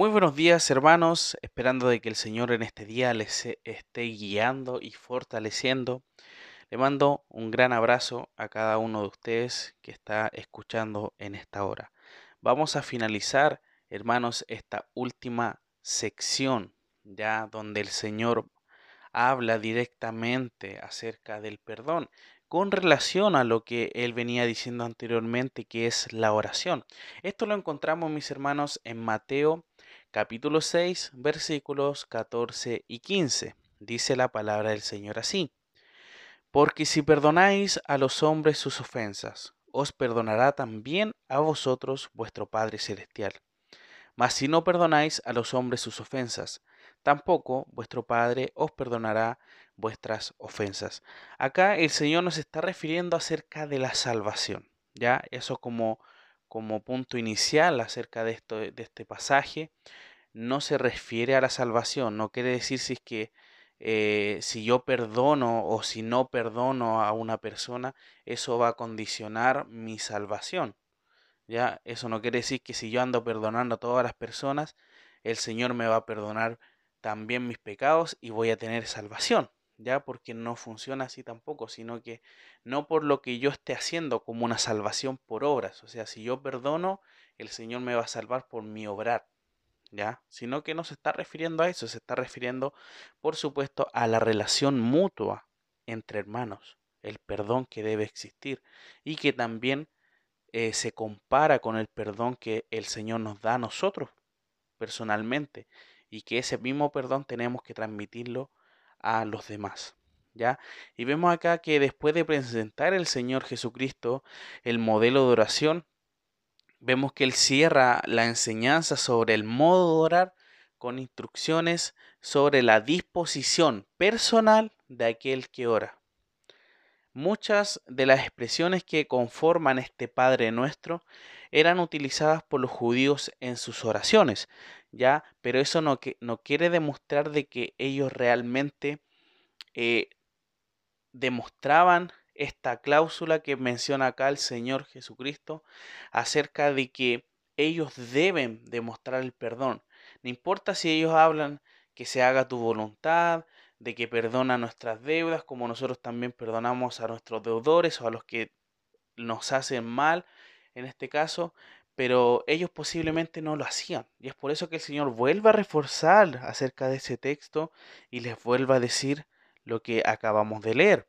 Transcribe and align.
Muy 0.00 0.08
buenos 0.08 0.34
días 0.34 0.70
hermanos, 0.70 1.36
esperando 1.42 1.86
de 1.86 2.00
que 2.00 2.08
el 2.08 2.14
Señor 2.14 2.52
en 2.52 2.62
este 2.62 2.86
día 2.86 3.12
les 3.12 3.44
e- 3.44 3.60
esté 3.64 4.04
guiando 4.04 4.78
y 4.80 4.92
fortaleciendo. 4.92 6.02
Le 6.70 6.78
mando 6.78 7.26
un 7.28 7.50
gran 7.50 7.74
abrazo 7.74 8.30
a 8.38 8.48
cada 8.48 8.78
uno 8.78 9.02
de 9.02 9.08
ustedes 9.08 9.76
que 9.82 9.90
está 9.90 10.30
escuchando 10.32 11.12
en 11.18 11.34
esta 11.34 11.66
hora. 11.66 11.92
Vamos 12.40 12.76
a 12.76 12.82
finalizar, 12.82 13.60
hermanos, 13.90 14.46
esta 14.48 14.88
última 14.94 15.60
sección, 15.82 16.74
ya 17.04 17.46
donde 17.52 17.82
el 17.82 17.88
Señor 17.88 18.46
habla 19.12 19.58
directamente 19.58 20.78
acerca 20.78 21.42
del 21.42 21.58
perdón 21.58 22.08
con 22.48 22.72
relación 22.72 23.36
a 23.36 23.44
lo 23.44 23.64
que 23.64 23.92
él 23.94 24.14
venía 24.14 24.46
diciendo 24.46 24.84
anteriormente, 24.84 25.66
que 25.66 25.86
es 25.86 26.10
la 26.12 26.32
oración. 26.32 26.86
Esto 27.22 27.44
lo 27.44 27.54
encontramos, 27.54 28.10
mis 28.10 28.30
hermanos, 28.30 28.80
en 28.82 28.98
Mateo 28.98 29.66
capítulo 30.10 30.60
6, 30.60 31.12
versículos 31.14 32.04
14 32.06 32.84
y 32.88 32.98
15. 32.98 33.54
Dice 33.78 34.16
la 34.16 34.28
palabra 34.28 34.70
del 34.70 34.80
Señor 34.80 35.18
así. 35.18 35.52
Porque 36.50 36.84
si 36.84 37.02
perdonáis 37.02 37.80
a 37.86 37.96
los 37.96 38.24
hombres 38.24 38.58
sus 38.58 38.80
ofensas, 38.80 39.54
os 39.70 39.92
perdonará 39.92 40.52
también 40.52 41.12
a 41.28 41.38
vosotros 41.38 42.10
vuestro 42.12 42.46
Padre 42.46 42.78
Celestial. 42.78 43.34
Mas 44.16 44.34
si 44.34 44.48
no 44.48 44.64
perdonáis 44.64 45.22
a 45.24 45.32
los 45.32 45.54
hombres 45.54 45.80
sus 45.80 46.00
ofensas, 46.00 46.60
tampoco 47.04 47.66
vuestro 47.70 48.04
Padre 48.04 48.50
os 48.54 48.72
perdonará 48.72 49.38
vuestras 49.76 50.34
ofensas. 50.38 51.02
Acá 51.38 51.76
el 51.76 51.90
Señor 51.90 52.24
nos 52.24 52.36
está 52.36 52.60
refiriendo 52.60 53.16
acerca 53.16 53.68
de 53.68 53.78
la 53.78 53.94
salvación, 53.94 54.68
¿ya? 54.94 55.22
Eso 55.30 55.58
como, 55.58 56.00
como 56.48 56.82
punto 56.82 57.16
inicial 57.16 57.80
acerca 57.80 58.24
de, 58.24 58.32
esto, 58.32 58.58
de 58.58 58.82
este 58.82 59.04
pasaje. 59.06 59.70
No 60.32 60.60
se 60.60 60.78
refiere 60.78 61.36
a 61.36 61.40
la 61.40 61.50
salvación, 61.50 62.16
no 62.16 62.30
quiere 62.30 62.50
decir 62.50 62.78
si 62.78 62.94
es 62.94 63.00
que 63.00 63.32
eh, 63.80 64.38
si 64.42 64.64
yo 64.64 64.84
perdono 64.84 65.66
o 65.66 65.82
si 65.82 66.02
no 66.02 66.28
perdono 66.28 67.02
a 67.02 67.12
una 67.12 67.38
persona, 67.38 67.94
eso 68.26 68.58
va 68.58 68.68
a 68.68 68.72
condicionar 68.74 69.66
mi 69.66 69.98
salvación. 69.98 70.76
Ya, 71.48 71.80
eso 71.84 72.08
no 72.08 72.20
quiere 72.22 72.38
decir 72.40 72.62
que 72.62 72.74
si 72.74 72.90
yo 72.90 73.02
ando 73.02 73.24
perdonando 73.24 73.76
a 73.76 73.78
todas 73.78 74.04
las 74.04 74.14
personas, 74.14 74.76
el 75.24 75.36
Señor 75.36 75.74
me 75.74 75.86
va 75.86 75.96
a 75.96 76.06
perdonar 76.06 76.58
también 77.00 77.48
mis 77.48 77.58
pecados 77.58 78.16
y 78.20 78.30
voy 78.30 78.50
a 78.50 78.56
tener 78.56 78.86
salvación. 78.86 79.50
Ya, 79.78 80.04
porque 80.04 80.34
no 80.34 80.56
funciona 80.56 81.06
así 81.06 81.24
tampoco, 81.24 81.68
sino 81.68 82.02
que 82.02 82.22
no 82.64 82.86
por 82.86 83.02
lo 83.02 83.22
que 83.22 83.38
yo 83.38 83.50
esté 83.50 83.72
haciendo 83.72 84.22
como 84.24 84.44
una 84.44 84.58
salvación 84.58 85.18
por 85.18 85.42
obras. 85.44 85.82
O 85.84 85.88
sea, 85.88 86.06
si 86.06 86.22
yo 86.22 86.42
perdono, 86.42 87.00
el 87.38 87.48
Señor 87.48 87.80
me 87.80 87.94
va 87.94 88.02
a 88.02 88.06
salvar 88.06 88.46
por 88.48 88.62
mi 88.62 88.86
obrar. 88.86 89.26
¿Ya? 89.90 90.22
Sino 90.28 90.62
que 90.62 90.74
no 90.74 90.84
se 90.84 90.94
está 90.94 91.12
refiriendo 91.12 91.62
a 91.62 91.68
eso, 91.68 91.88
se 91.88 91.98
está 91.98 92.14
refiriendo, 92.14 92.74
por 93.20 93.36
supuesto, 93.36 93.88
a 93.92 94.06
la 94.06 94.20
relación 94.20 94.80
mutua 94.80 95.48
entre 95.86 96.20
hermanos, 96.20 96.78
el 97.02 97.18
perdón 97.18 97.66
que 97.66 97.82
debe 97.82 98.04
existir 98.04 98.62
y 99.04 99.16
que 99.16 99.32
también 99.32 99.88
eh, 100.52 100.72
se 100.72 100.92
compara 100.92 101.60
con 101.60 101.76
el 101.76 101.86
perdón 101.86 102.36
que 102.36 102.66
el 102.70 102.84
Señor 102.84 103.20
nos 103.20 103.40
da 103.40 103.54
a 103.54 103.58
nosotros 103.58 104.10
personalmente 104.78 105.68
y 106.08 106.22
que 106.22 106.38
ese 106.38 106.58
mismo 106.58 106.90
perdón 106.90 107.24
tenemos 107.24 107.62
que 107.62 107.74
transmitirlo 107.74 108.50
a 108.98 109.24
los 109.24 109.48
demás. 109.48 109.96
¿Ya? 110.32 110.60
Y 110.96 111.04
vemos 111.04 111.32
acá 111.32 111.58
que 111.58 111.80
después 111.80 112.14
de 112.14 112.24
presentar 112.24 112.94
el 112.94 113.06
Señor 113.06 113.44
Jesucristo 113.44 114.22
el 114.62 114.78
modelo 114.78 115.26
de 115.26 115.32
oración, 115.32 115.86
vemos 116.80 117.12
que 117.12 117.24
él 117.24 117.32
cierra 117.32 118.02
la 118.06 118.24
enseñanza 118.24 118.96
sobre 118.96 119.34
el 119.34 119.44
modo 119.44 119.94
de 119.94 120.00
orar 120.02 120.34
con 120.78 120.98
instrucciones 120.98 121.94
sobre 122.20 122.62
la 122.62 122.80
disposición 122.80 123.86
personal 123.96 124.72
de 124.88 125.04
aquel 125.06 125.48
que 125.50 125.66
ora. 125.66 125.98
Muchas 127.12 127.82
de 127.86 128.06
las 128.06 128.20
expresiones 128.20 128.84
que 128.84 129.06
conforman 129.06 129.78
este 129.78 130.08
Padre 130.08 130.52
nuestro 130.52 131.02
eran 131.50 131.80
utilizadas 131.80 132.42
por 132.42 132.60
los 132.60 132.70
judíos 132.70 133.32
en 133.40 133.56
sus 133.56 133.84
oraciones, 133.84 134.48
ya, 134.92 135.24
pero 135.40 135.60
eso 135.60 135.82
no, 135.82 135.98
que, 135.98 136.16
no 136.20 136.38
quiere 136.38 136.70
demostrar 136.70 137.30
de 137.30 137.46
que 137.46 137.74
ellos 137.78 138.12
realmente 138.12 139.00
eh, 139.74 140.10
demostraban 141.12 142.12
esta 142.40 142.80
cláusula 142.80 143.40
que 143.42 143.56
menciona 143.56 144.06
acá 144.06 144.30
el 144.30 144.38
Señor 144.38 144.86
Jesucristo 144.86 145.62
acerca 146.10 146.72
de 146.72 146.90
que 146.90 147.28
ellos 147.58 147.92
deben 148.12 148.64
demostrar 148.64 149.20
el 149.20 149.32
perdón. 149.32 149.82
No 150.22 150.30
importa 150.30 150.74
si 150.74 150.88
ellos 150.90 151.12
hablan 151.12 151.60
que 151.94 152.06
se 152.06 152.22
haga 152.22 152.48
tu 152.48 152.56
voluntad, 152.56 153.44
de 153.78 153.94
que 153.94 154.08
perdona 154.08 154.56
nuestras 154.56 155.02
deudas, 155.02 155.44
como 155.44 155.68
nosotros 155.68 156.00
también 156.00 156.32
perdonamos 156.32 157.00
a 157.00 157.08
nuestros 157.08 157.42
deudores 157.42 158.00
o 158.00 158.06
a 158.08 158.10
los 158.10 158.24
que 158.24 158.54
nos 159.16 159.52
hacen 159.52 159.84
mal, 159.84 160.24
en 160.74 160.86
este 160.86 161.10
caso, 161.10 161.52
pero 161.94 162.42
ellos 162.46 162.70
posiblemente 162.70 163.42
no 163.42 163.54
lo 163.56 163.64
hacían. 163.64 164.06
Y 164.18 164.28
es 164.28 164.34
por 164.34 164.50
eso 164.50 164.70
que 164.70 164.76
el 164.76 164.82
Señor 164.82 165.10
vuelve 165.10 165.50
a 165.50 165.52
reforzar 165.52 166.40
acerca 166.42 166.88
de 166.88 166.96
ese 166.96 167.18
texto 167.18 167.70
y 168.10 168.20
les 168.20 168.42
vuelve 168.42 168.76
a 168.76 168.80
decir 168.80 169.26
lo 169.64 169.82
que 169.82 170.02
acabamos 170.06 170.62
de 170.62 170.74
leer. 170.74 171.06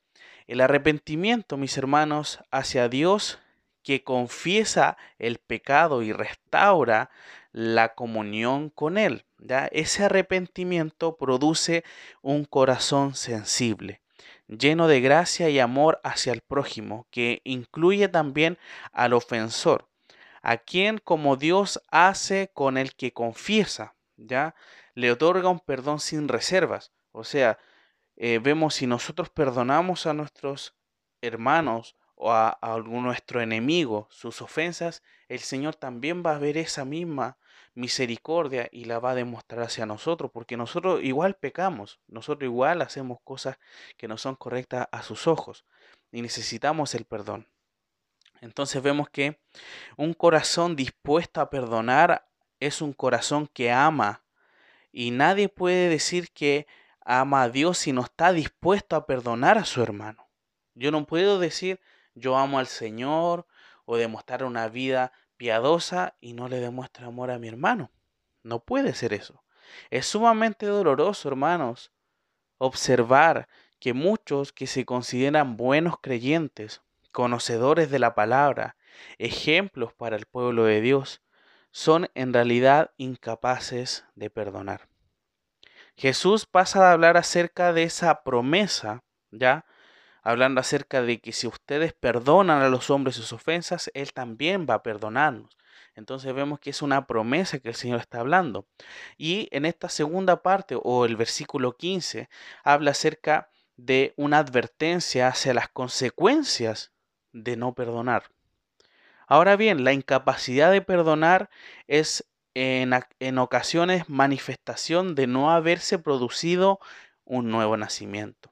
El 0.52 0.60
arrepentimiento, 0.60 1.56
mis 1.56 1.78
hermanos, 1.78 2.40
hacia 2.52 2.90
Dios 2.90 3.40
que 3.84 4.04
confiesa 4.04 4.98
el 5.18 5.38
pecado 5.38 6.02
y 6.02 6.12
restaura 6.12 7.10
la 7.54 7.94
comunión 7.96 8.70
con 8.70 8.98
Él. 8.98 9.24
¿ya? 9.38 9.68
Ese 9.68 10.04
arrepentimiento 10.04 11.16
produce 11.16 11.86
un 12.22 12.44
corazón 12.44 13.16
sensible, 13.16 14.02
lleno 14.50 14.90
de 14.90 15.00
gracia 15.00 15.48
y 15.48 15.58
amor 15.58 16.02
hacia 16.04 16.34
el 16.34 16.42
prójimo, 16.42 17.08
que 17.12 17.40
incluye 17.46 18.10
también 18.10 18.58
al 18.92 19.14
ofensor, 19.14 19.88
a 20.42 20.58
quien 20.58 20.98
como 20.98 21.38
Dios 21.38 21.82
hace 21.92 22.52
con 22.54 22.78
el 22.78 22.94
que 22.96 23.14
confiesa, 23.14 23.96
¿ya? 24.18 24.54
le 24.96 25.14
otorga 25.14 25.48
un 25.48 25.62
perdón 25.62 26.02
sin 26.02 26.28
reservas. 26.28 26.92
O 27.14 27.24
sea, 27.24 27.58
eh, 28.16 28.40
vemos 28.40 28.76
si 28.76 28.88
nosotros 28.88 29.30
perdonamos 29.30 30.06
a 30.06 30.14
nuestros 30.14 30.76
hermanos 31.22 31.96
o 32.16 32.32
a, 32.32 32.50
a 32.50 32.74
algún 32.74 33.04
nuestro 33.04 33.42
enemigo 33.42 34.08
sus 34.12 34.42
ofensas, 34.42 35.04
el 35.28 35.40
Señor 35.40 35.76
también 35.76 36.24
va 36.26 36.36
a 36.36 36.40
ver 36.40 36.58
esa 36.58 36.86
misma 36.86 37.38
misericordia 37.74 38.68
y 38.72 38.86
la 38.86 39.00
va 39.00 39.12
a 39.12 39.16
demostrar 39.16 39.64
hacia 39.64 39.86
nosotros, 39.86 40.32
porque 40.34 40.58
nosotros 40.58 41.02
igual 41.04 41.36
pecamos, 41.36 42.00
nosotros 42.08 42.46
igual 42.48 42.82
hacemos 42.82 43.20
cosas 43.24 43.58
que 43.98 44.08
no 44.08 44.18
son 44.18 44.36
correctas 44.36 44.88
a 44.92 45.04
sus 45.04 45.28
ojos 45.28 45.66
y 46.12 46.22
necesitamos 46.22 46.96
el 46.96 47.06
perdón. 47.06 47.48
Entonces 48.42 48.82
vemos 48.82 49.10
que 49.10 49.40
un 49.98 50.14
corazón 50.14 50.76
dispuesto 50.76 51.42
a 51.42 51.50
perdonar 51.50 52.28
es 52.60 52.82
un 52.82 52.94
corazón 52.94 53.48
que 53.48 53.72
ama 53.72 54.24
y 54.92 55.12
nadie 55.12 55.48
puede 55.48 55.90
decir 55.90 56.32
que 56.32 56.68
ama 57.06 57.44
a 57.44 57.50
Dios 57.50 57.78
si 57.78 57.94
no 57.94 58.02
está 58.02 58.34
dispuesto 58.34 58.96
a 58.96 59.06
perdonar 59.06 59.58
a 59.58 59.66
su 59.66 59.82
hermano. 59.82 60.30
Yo 60.74 60.92
no 60.92 61.06
puedo 61.06 61.40
decir 61.40 61.80
yo 62.14 62.38
amo 62.38 62.60
al 62.60 62.68
Señor 62.68 63.48
o 63.86 63.98
demostrar 63.98 64.44
una 64.44 64.68
vida 64.68 65.12
piadosa 65.38 66.16
y 66.20 66.34
no 66.34 66.48
le 66.48 66.60
demuestra 66.60 67.08
amor 67.08 67.32
a 67.32 67.40
mi 67.40 67.48
hermano. 67.48 67.92
No 68.44 68.60
puede 68.60 68.94
ser 68.94 69.14
eso. 69.14 69.44
Es 69.90 70.06
sumamente 70.08 70.66
doloroso, 70.66 71.30
hermanos, 71.30 71.92
observar 72.58 73.48
que 73.80 73.94
muchos 73.94 74.52
que 74.52 74.68
se 74.68 74.86
consideran 74.86 75.58
buenos 75.58 75.96
creyentes, 76.02 76.82
conocedores 77.12 77.90
de 77.90 78.00
la 78.00 78.14
palabra, 78.14 78.76
ejemplos 79.18 79.94
para 79.94 80.16
el 80.16 80.26
pueblo 80.26 80.66
de 80.66 80.82
Dios, 80.82 81.22
son 81.72 82.10
en 82.14 82.34
realidad 82.34 82.92
incapaces 82.98 84.06
de 84.16 84.30
perdonar. 84.30 84.91
Jesús 85.96 86.46
pasa 86.46 86.90
a 86.90 86.94
hablar 86.94 87.18
acerca 87.18 87.74
de 87.74 87.84
esa 87.84 88.24
promesa, 88.24 89.04
¿ya? 89.32 89.66
Hablando 90.24 90.62
acerca 90.62 91.02
de 91.02 91.20
que 91.20 91.32
si 91.32 91.48
ustedes 91.48 91.94
perdonan 91.94 92.62
a 92.62 92.70
los 92.70 92.90
hombres 92.90 93.16
sus 93.16 93.34
ofensas, 93.34 93.90
Él 93.94 94.14
también 94.14 94.68
va 94.70 94.76
a 94.76 94.84
perdonarnos. 94.84 95.58
Entonces 95.96 96.34
vemos 96.34 96.60
que 96.60 96.70
es 96.70 96.82
una 96.82 97.06
promesa 97.06 97.60
que 97.60 97.70
el 97.70 97.76
Señor 97.76 98.00
está 98.00 98.20
hablando. 98.20 98.66
Y 99.18 99.50
en 99.52 99.66
esta 99.66 99.90
segunda 99.90 100.42
parte, 100.42 100.78
o 100.82 101.06
el 101.06 101.18
versículo 101.18 101.76
15, 101.76 102.30
habla 102.64 102.92
acerca 102.92 103.50
de 103.76 104.14
una 104.16 104.40
advertencia 104.40 105.28
hacia 105.28 105.54
las 105.54 105.70
consecuencias 105.70 106.92
de 107.34 107.58
no 107.58 107.74
perdonar. 107.74 108.24
Ahora 109.28 109.56
bien, 109.56 109.84
la 109.84 109.94
incapacidad 109.94 110.72
de 110.72 110.82
perdonar 110.82 111.50
es 111.88 112.26
en, 112.54 113.38
ocasiones 113.38 114.10
manifestación 114.10 115.16
de 115.16 115.28
no 115.28 115.52
haberse 115.52 116.00
producido 116.00 116.80
un 117.26 117.50
nuevo 117.50 117.78
nacimiento. 117.78 118.52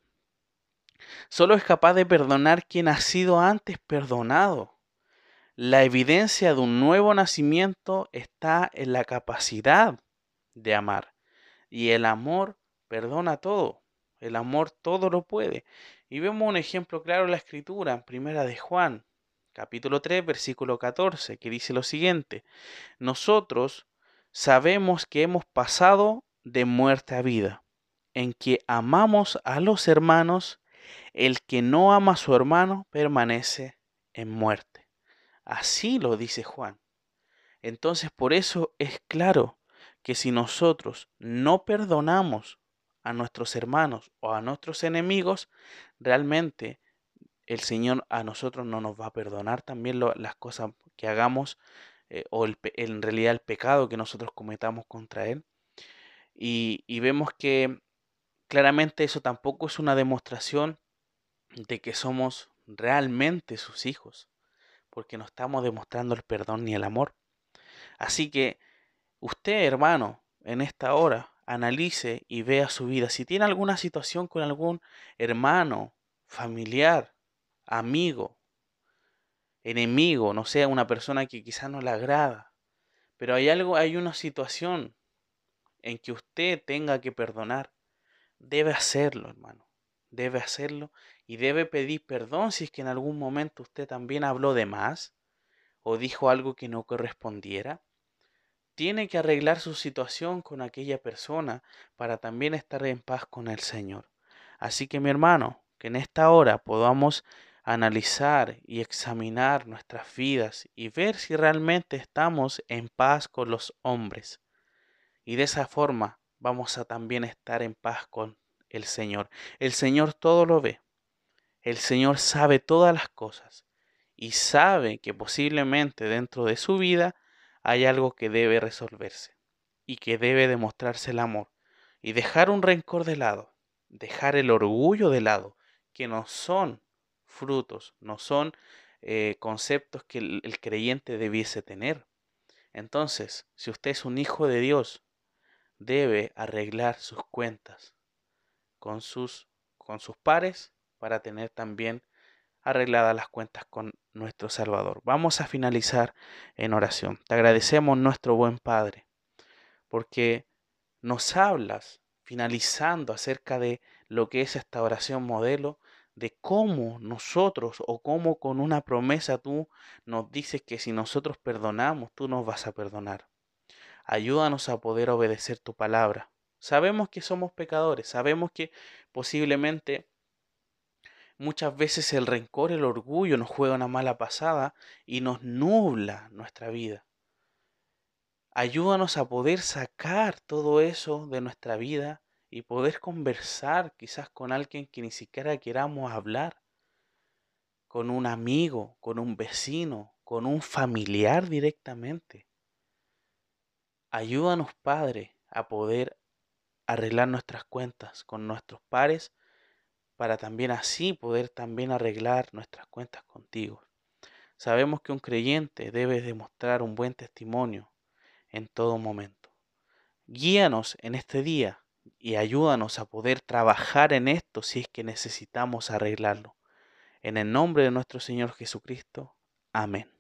Solo 1.30 1.56
es 1.56 1.64
capaz 1.64 1.94
de 1.94 2.06
perdonar 2.06 2.66
quien 2.66 2.88
ha 2.88 3.00
sido 3.00 3.40
antes 3.40 3.78
perdonado. 3.80 4.78
La 5.56 5.84
evidencia 5.84 6.54
de 6.54 6.62
un 6.62 6.80
nuevo 6.80 7.14
nacimiento 7.14 8.10
está 8.14 8.70
en 8.74 8.94
la 8.94 9.04
capacidad 9.04 10.00
de 10.54 10.76
amar. 10.76 11.14
Y 11.70 11.90
el 11.90 12.06
amor 12.06 12.58
perdona 12.88 13.38
todo. 13.38 13.82
El 14.20 14.36
amor 14.36 14.72
todo 14.72 15.10
lo 15.10 15.24
puede. 15.24 15.66
Y 16.10 16.20
vemos 16.20 16.48
un 16.48 16.58
ejemplo 16.58 17.04
claro 17.04 17.26
en 17.26 17.32
la 17.32 17.38
escritura, 17.38 17.94
en 17.94 18.04
primera 18.04 18.44
de 18.44 18.58
Juan, 18.58 19.06
capítulo 19.54 20.02
3, 20.02 20.26
versículo 20.26 20.80
14, 20.80 21.38
que 21.38 21.50
dice 21.50 21.74
lo 21.74 21.84
siguiente, 21.84 22.44
nosotros 22.98 23.88
sabemos 24.32 25.06
que 25.06 25.24
hemos 25.24 25.46
pasado 25.46 26.24
de 26.44 26.66
muerte 26.66 27.16
a 27.16 27.22
vida, 27.22 27.64
en 28.14 28.34
que 28.34 28.60
amamos 28.68 29.40
a 29.44 29.60
los 29.60 29.88
hermanos, 29.88 30.60
el 31.14 31.42
que 31.42 31.62
no 31.62 31.94
ama 31.94 32.14
a 32.14 32.18
su 32.18 32.36
hermano 32.36 32.88
permanece 32.90 33.78
en 34.14 34.30
muerte. 34.30 34.88
Así 35.46 36.00
lo 36.00 36.18
dice 36.18 36.44
Juan. 36.44 36.80
Entonces 37.62 38.10
por 38.16 38.34
eso 38.34 38.74
es 38.80 39.02
claro 39.08 39.60
que 40.04 40.16
si 40.16 40.32
nosotros 40.32 41.10
no 41.20 41.66
perdonamos 41.66 42.60
a 43.04 43.14
nuestros 43.14 43.56
hermanos 43.56 44.12
o 44.20 44.34
a 44.34 44.42
nuestros 44.42 44.84
enemigos, 44.84 45.50
realmente 46.00 46.80
el 47.50 47.62
Señor 47.62 48.06
a 48.10 48.24
nosotros 48.24 48.66
no 48.68 48.80
nos 48.80 49.00
va 49.00 49.08
a 49.08 49.14
perdonar 49.14 49.64
también 49.64 50.00
las 50.00 50.36
cosas 50.36 50.72
que 50.96 51.08
hagamos 51.08 51.58
eh, 52.12 52.24
o 52.30 52.46
en 52.46 53.02
realidad 53.02 53.32
el 53.32 53.40
pecado 53.40 53.90
que 53.90 53.98
nosotros 53.98 54.32
cometamos 54.36 54.86
contra 54.88 55.26
Él. 55.26 55.44
Y, 56.36 56.84
y 56.86 57.00
vemos 57.00 57.30
que 57.38 57.82
claramente 58.48 59.04
eso 59.04 59.22
tampoco 59.22 59.66
es 59.66 59.80
una 59.80 59.96
demostración 59.96 60.78
de 61.50 61.82
que 61.82 61.96
somos 61.96 62.52
realmente 62.68 63.58
sus 63.58 63.88
hijos, 63.88 64.30
porque 64.92 65.18
no 65.18 65.26
estamos 65.26 65.64
demostrando 65.64 66.14
el 66.14 66.22
perdón 66.22 66.66
ni 66.66 66.76
el 66.76 66.84
amor. 66.84 67.16
Así 67.98 68.30
que 68.30 68.60
usted, 69.20 69.66
hermano, 69.66 70.22
en 70.44 70.62
esta 70.62 70.94
hora, 70.94 71.34
analice 71.48 72.26
y 72.28 72.44
vea 72.44 72.70
su 72.70 72.86
vida. 72.86 73.10
Si 73.10 73.26
tiene 73.26 73.46
alguna 73.46 73.76
situación 73.76 74.28
con 74.28 74.44
algún 74.44 74.82
hermano, 75.18 75.96
familiar, 76.28 77.16
amigo, 77.70 78.38
enemigo, 79.64 80.34
no 80.34 80.44
sea 80.44 80.68
una 80.68 80.88
persona 80.88 81.28
que 81.28 81.44
quizás 81.44 81.70
no 81.70 81.82
le 81.82 81.92
agrada, 81.92 82.52
pero 83.18 83.36
hay 83.36 83.50
algo, 83.50 83.76
hay 83.76 83.96
una 83.96 84.14
situación 84.14 84.96
en 85.82 86.00
que 86.00 86.12
usted 86.12 86.62
tenga 86.66 87.00
que 87.00 87.12
perdonar, 87.12 87.72
debe 88.40 88.72
hacerlo, 88.72 89.30
hermano. 89.30 89.68
Debe 90.12 90.40
hacerlo 90.40 90.92
y 91.28 91.38
debe 91.38 91.68
pedir 91.68 92.04
perdón 92.04 92.52
si 92.52 92.64
es 92.64 92.72
que 92.72 92.82
en 92.82 92.88
algún 92.88 93.20
momento 93.20 93.62
usted 93.62 93.88
también 93.88 94.24
habló 94.24 94.56
de 94.56 94.66
más 94.66 95.14
o 95.84 95.98
dijo 95.98 96.32
algo 96.32 96.56
que 96.56 96.68
no 96.68 96.84
correspondiera. 96.84 97.82
Tiene 98.74 99.08
que 99.08 99.20
arreglar 99.20 99.60
su 99.60 99.76
situación 99.76 100.42
con 100.42 100.62
aquella 100.62 100.98
persona 100.98 101.62
para 101.96 102.18
también 102.18 102.56
estar 102.56 102.84
en 102.88 103.00
paz 103.00 103.28
con 103.28 103.48
el 103.48 103.60
Señor. 103.60 104.10
Así 104.58 104.88
que 104.88 105.00
mi 105.00 105.12
hermano, 105.12 105.62
que 105.78 105.88
en 105.88 105.96
esta 105.96 106.32
hora 106.32 106.58
podamos 106.58 107.24
analizar 107.70 108.58
y 108.66 108.82
examinar 108.82 109.68
nuestras 109.68 110.16
vidas 110.16 110.68
y 110.76 110.90
ver 110.90 111.16
si 111.16 111.36
realmente 111.36 111.98
estamos 111.98 112.64
en 112.68 112.90
paz 112.90 113.28
con 113.28 113.52
los 113.52 113.76
hombres. 113.84 114.42
Y 115.24 115.36
de 115.36 115.44
esa 115.44 115.68
forma 115.68 116.20
vamos 116.40 116.80
a 116.80 116.86
también 116.86 117.24
estar 117.24 117.62
en 117.62 117.76
paz 117.76 118.08
con 118.08 118.40
el 118.70 118.86
Señor. 118.86 119.30
El 119.60 119.72
Señor 119.72 120.16
todo 120.16 120.48
lo 120.48 120.62
ve. 120.62 120.82
El 121.62 121.78
Señor 121.78 122.18
sabe 122.18 122.58
todas 122.58 122.92
las 122.92 123.08
cosas 123.10 123.66
y 124.16 124.32
sabe 124.32 124.98
que 124.98 125.14
posiblemente 125.14 126.06
dentro 126.06 126.46
de 126.46 126.58
su 126.58 126.80
vida 126.80 127.14
hay 127.62 127.86
algo 127.86 128.14
que 128.16 128.32
debe 128.32 128.60
resolverse 128.60 129.38
y 129.86 129.98
que 129.98 130.18
debe 130.18 130.48
demostrarse 130.48 131.12
el 131.12 131.20
amor 131.20 131.52
y 132.02 132.14
dejar 132.14 132.50
un 132.50 132.64
rencor 132.64 133.04
de 133.04 133.16
lado, 133.16 133.54
dejar 133.90 134.36
el 134.38 134.50
orgullo 134.50 135.12
de 135.12 135.22
lado, 135.22 135.56
que 135.94 136.08
no 136.08 136.26
son 136.26 136.82
frutos, 137.30 137.96
no 138.00 138.18
son 138.18 138.54
eh, 139.02 139.38
conceptos 139.40 140.04
que 140.04 140.18
el 140.18 140.60
creyente 140.60 141.18
debiese 141.18 141.62
tener. 141.62 142.06
Entonces, 142.74 143.48
si 143.56 143.72
usted 143.72 143.92
es 143.92 144.06
un 144.06 144.18
hijo 144.18 144.48
de 144.48 144.60
Dios, 144.60 145.04
debe 145.78 146.32
arreglar 146.36 147.00
sus 147.00 147.20
cuentas 147.32 147.96
con 148.78 149.02
sus, 149.02 149.48
con 149.78 150.00
sus 150.00 150.18
pares 150.18 150.74
para 150.98 151.22
tener 151.22 151.50
también 151.50 152.04
arregladas 152.62 153.16
las 153.16 153.30
cuentas 153.30 153.64
con 153.70 153.94
nuestro 154.14 154.50
Salvador. 154.50 155.02
Vamos 155.04 155.42
a 155.42 155.48
finalizar 155.48 156.14
en 156.56 156.74
oración. 156.74 157.20
Te 157.28 157.36
agradecemos 157.36 157.98
nuestro 157.98 158.36
buen 158.36 158.60
Padre 158.60 159.08
porque 159.88 160.46
nos 161.02 161.36
hablas 161.36 162.02
finalizando 162.24 163.14
acerca 163.14 163.58
de 163.58 163.82
lo 164.08 164.30
que 164.30 164.42
es 164.42 164.56
esta 164.56 164.84
oración 164.84 165.24
modelo, 165.24 165.80
de 166.20 166.38
cómo 166.42 167.00
nosotros 167.00 167.78
o 167.88 168.02
cómo 168.02 168.40
con 168.40 168.60
una 168.60 168.82
promesa 168.82 169.38
tú 169.38 169.70
nos 170.06 170.30
dices 170.32 170.62
que 170.62 170.78
si 170.78 170.92
nosotros 170.92 171.38
perdonamos, 171.38 172.12
tú 172.14 172.28
nos 172.28 172.46
vas 172.46 172.68
a 172.68 172.74
perdonar. 172.74 173.28
Ayúdanos 174.04 174.68
a 174.70 174.82
poder 174.82 175.10
obedecer 175.10 175.60
tu 175.60 175.74
palabra. 175.74 176.30
Sabemos 176.60 177.08
que 177.08 177.22
somos 177.22 177.54
pecadores, 177.54 178.10
sabemos 178.10 178.52
que 178.52 178.72
posiblemente 179.14 180.10
muchas 181.38 181.76
veces 181.78 182.12
el 182.12 182.28
rencor, 182.28 182.74
el 182.74 182.84
orgullo 182.84 183.38
nos 183.38 183.50
juega 183.50 183.76
una 183.76 183.88
mala 183.88 184.18
pasada 184.18 184.76
y 185.06 185.22
nos 185.22 185.42
nubla 185.42 186.28
nuestra 186.32 186.70
vida. 186.70 187.06
Ayúdanos 188.52 189.16
a 189.16 189.30
poder 189.30 189.62
sacar 189.62 190.42
todo 190.42 190.82
eso 190.82 191.28
de 191.28 191.40
nuestra 191.40 191.78
vida 191.78 192.22
y 192.50 192.64
poder 192.64 193.00
conversar 193.00 193.94
quizás 193.96 194.30
con 194.30 194.52
alguien 194.52 194.88
que 194.88 195.02
ni 195.02 195.12
siquiera 195.12 195.58
queramos 195.58 196.12
hablar, 196.12 196.62
con 197.88 198.10
un 198.10 198.26
amigo, 198.26 198.98
con 199.00 199.20
un 199.20 199.36
vecino, 199.36 200.14
con 200.24 200.46
un 200.46 200.62
familiar 200.62 201.50
directamente. 201.50 202.48
Ayúdanos, 204.12 204.74
Padre, 204.82 205.36
a 205.48 205.68
poder 205.68 206.18
arreglar 206.88 207.28
nuestras 207.28 207.64
cuentas 207.64 208.24
con 208.24 208.48
nuestros 208.48 208.82
pares 208.90 209.32
para 210.16 210.38
también 210.38 210.72
así 210.72 211.14
poder 211.14 211.50
también 211.50 211.92
arreglar 211.92 212.50
nuestras 212.52 212.88
cuentas 212.88 213.24
contigo. 213.24 213.82
Sabemos 214.58 215.02
que 215.02 215.12
un 215.12 215.20
creyente 215.20 215.92
debe 215.92 216.22
demostrar 216.22 216.82
un 216.82 216.96
buen 216.96 217.14
testimonio 217.14 217.92
en 218.50 218.68
todo 218.68 218.98
momento. 218.98 219.50
Guíanos 220.28 220.98
en 221.02 221.16
este 221.16 221.42
día 221.42 221.84
y 222.18 222.36
ayúdanos 222.36 223.00
a 223.00 223.06
poder 223.06 223.42
trabajar 223.42 224.14
en 224.14 224.28
esto 224.28 224.62
si 224.62 224.82
es 224.82 224.88
que 224.88 225.04
necesitamos 225.04 225.92
arreglarlo. 225.92 226.56
En 227.22 227.38
el 227.38 227.52
nombre 227.52 227.84
de 227.84 227.92
nuestro 227.92 228.20
Señor 228.20 228.54
Jesucristo. 228.54 229.36
Amén. 229.74 230.19